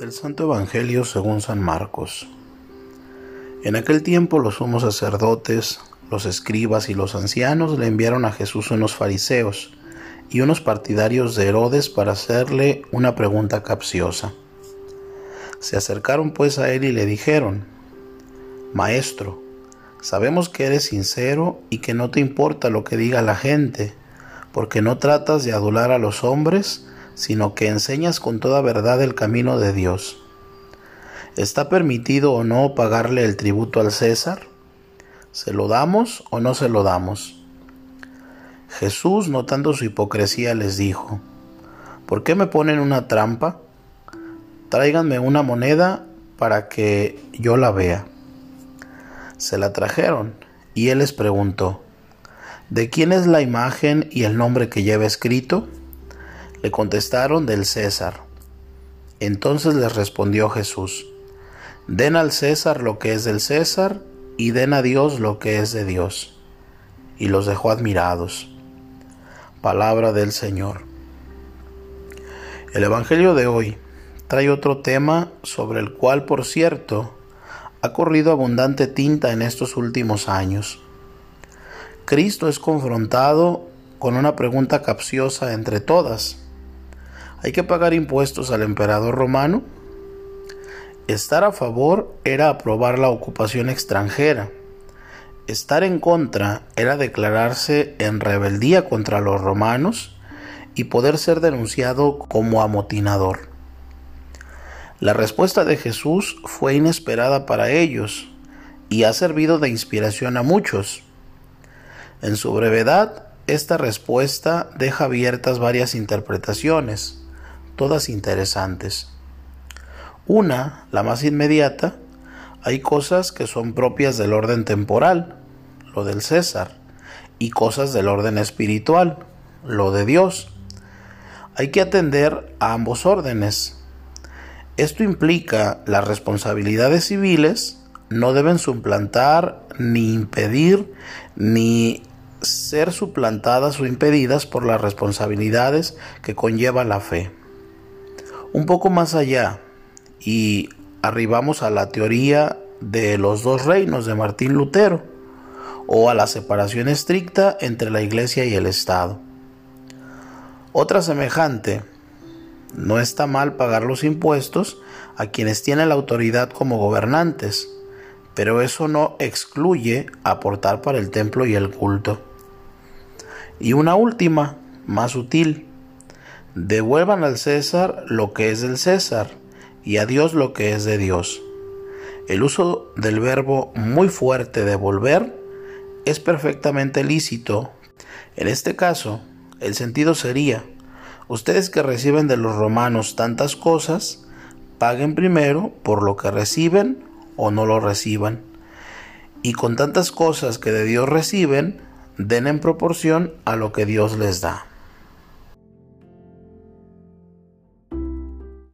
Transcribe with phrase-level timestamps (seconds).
[0.00, 2.26] Del Santo Evangelio según San Marcos.
[3.64, 5.78] En aquel tiempo los sumos sacerdotes,
[6.10, 9.74] los escribas y los ancianos le enviaron a Jesús unos fariseos
[10.30, 14.32] y unos partidarios de Herodes para hacerle una pregunta capciosa.
[15.58, 17.66] Se acercaron pues a él y le dijeron,
[18.72, 19.42] Maestro,
[20.00, 23.92] sabemos que eres sincero y que no te importa lo que diga la gente,
[24.50, 29.14] porque no tratas de adular a los hombres, sino que enseñas con toda verdad el
[29.14, 30.22] camino de Dios.
[31.36, 34.42] ¿Está permitido o no pagarle el tributo al César?
[35.32, 37.40] ¿Se lo damos o no se lo damos?
[38.68, 41.20] Jesús, notando su hipocresía, les dijo,
[42.06, 43.60] ¿por qué me ponen una trampa?
[44.68, 46.06] Tráiganme una moneda
[46.38, 48.06] para que yo la vea.
[49.36, 50.34] Se la trajeron
[50.74, 51.82] y él les preguntó,
[52.70, 55.68] ¿de quién es la imagen y el nombre que lleva escrito?
[56.62, 58.20] Le contestaron del César.
[59.18, 61.06] Entonces les respondió Jesús,
[61.86, 64.00] Den al César lo que es del César
[64.36, 66.38] y den a Dios lo que es de Dios.
[67.18, 68.48] Y los dejó admirados.
[69.60, 70.82] Palabra del Señor.
[72.72, 73.76] El Evangelio de hoy
[74.28, 77.18] trae otro tema sobre el cual, por cierto,
[77.82, 80.80] ha corrido abundante tinta en estos últimos años.
[82.04, 86.38] Cristo es confrontado con una pregunta capciosa entre todas.
[87.42, 89.62] ¿Hay que pagar impuestos al emperador romano?
[91.06, 94.50] Estar a favor era aprobar la ocupación extranjera.
[95.46, 100.18] Estar en contra era declararse en rebeldía contra los romanos
[100.74, 103.48] y poder ser denunciado como amotinador.
[105.00, 108.30] La respuesta de Jesús fue inesperada para ellos
[108.90, 111.02] y ha servido de inspiración a muchos.
[112.20, 117.20] En su brevedad, esta respuesta deja abiertas varias interpretaciones
[117.80, 119.08] todas interesantes.
[120.26, 121.96] Una, la más inmediata,
[122.62, 125.36] hay cosas que son propias del orden temporal,
[125.94, 126.76] lo del César,
[127.38, 129.20] y cosas del orden espiritual,
[129.64, 130.52] lo de Dios.
[131.56, 133.82] Hay que atender a ambos órdenes.
[134.76, 140.92] Esto implica las responsabilidades civiles no deben suplantar ni impedir
[141.34, 142.02] ni
[142.42, 147.39] ser suplantadas o impedidas por las responsabilidades que conlleva la fe
[148.52, 149.60] un poco más allá
[150.20, 150.68] y
[151.02, 155.02] arribamos a la teoría de los dos reinos de Martín Lutero
[155.86, 159.20] o a la separación estricta entre la Iglesia y el Estado.
[160.72, 161.82] Otra semejante,
[162.74, 164.78] no está mal pagar los impuestos
[165.16, 167.68] a quienes tienen la autoridad como gobernantes,
[168.34, 172.20] pero eso no excluye aportar para el templo y el culto.
[173.58, 174.56] Y una última,
[174.86, 175.66] más sutil,
[176.56, 179.30] Devuelvan al César lo que es del César
[179.84, 181.40] y a Dios lo que es de Dios.
[182.26, 185.32] El uso del verbo muy fuerte devolver
[186.04, 187.70] es perfectamente lícito.
[188.34, 189.20] En este caso,
[189.60, 190.64] el sentido sería,
[191.28, 194.24] ustedes que reciben de los romanos tantas cosas,
[194.78, 197.04] paguen primero por lo que reciben
[197.36, 198.40] o no lo reciban.
[199.42, 201.80] Y con tantas cosas que de Dios reciben,
[202.18, 204.69] den en proporción a lo que Dios les da.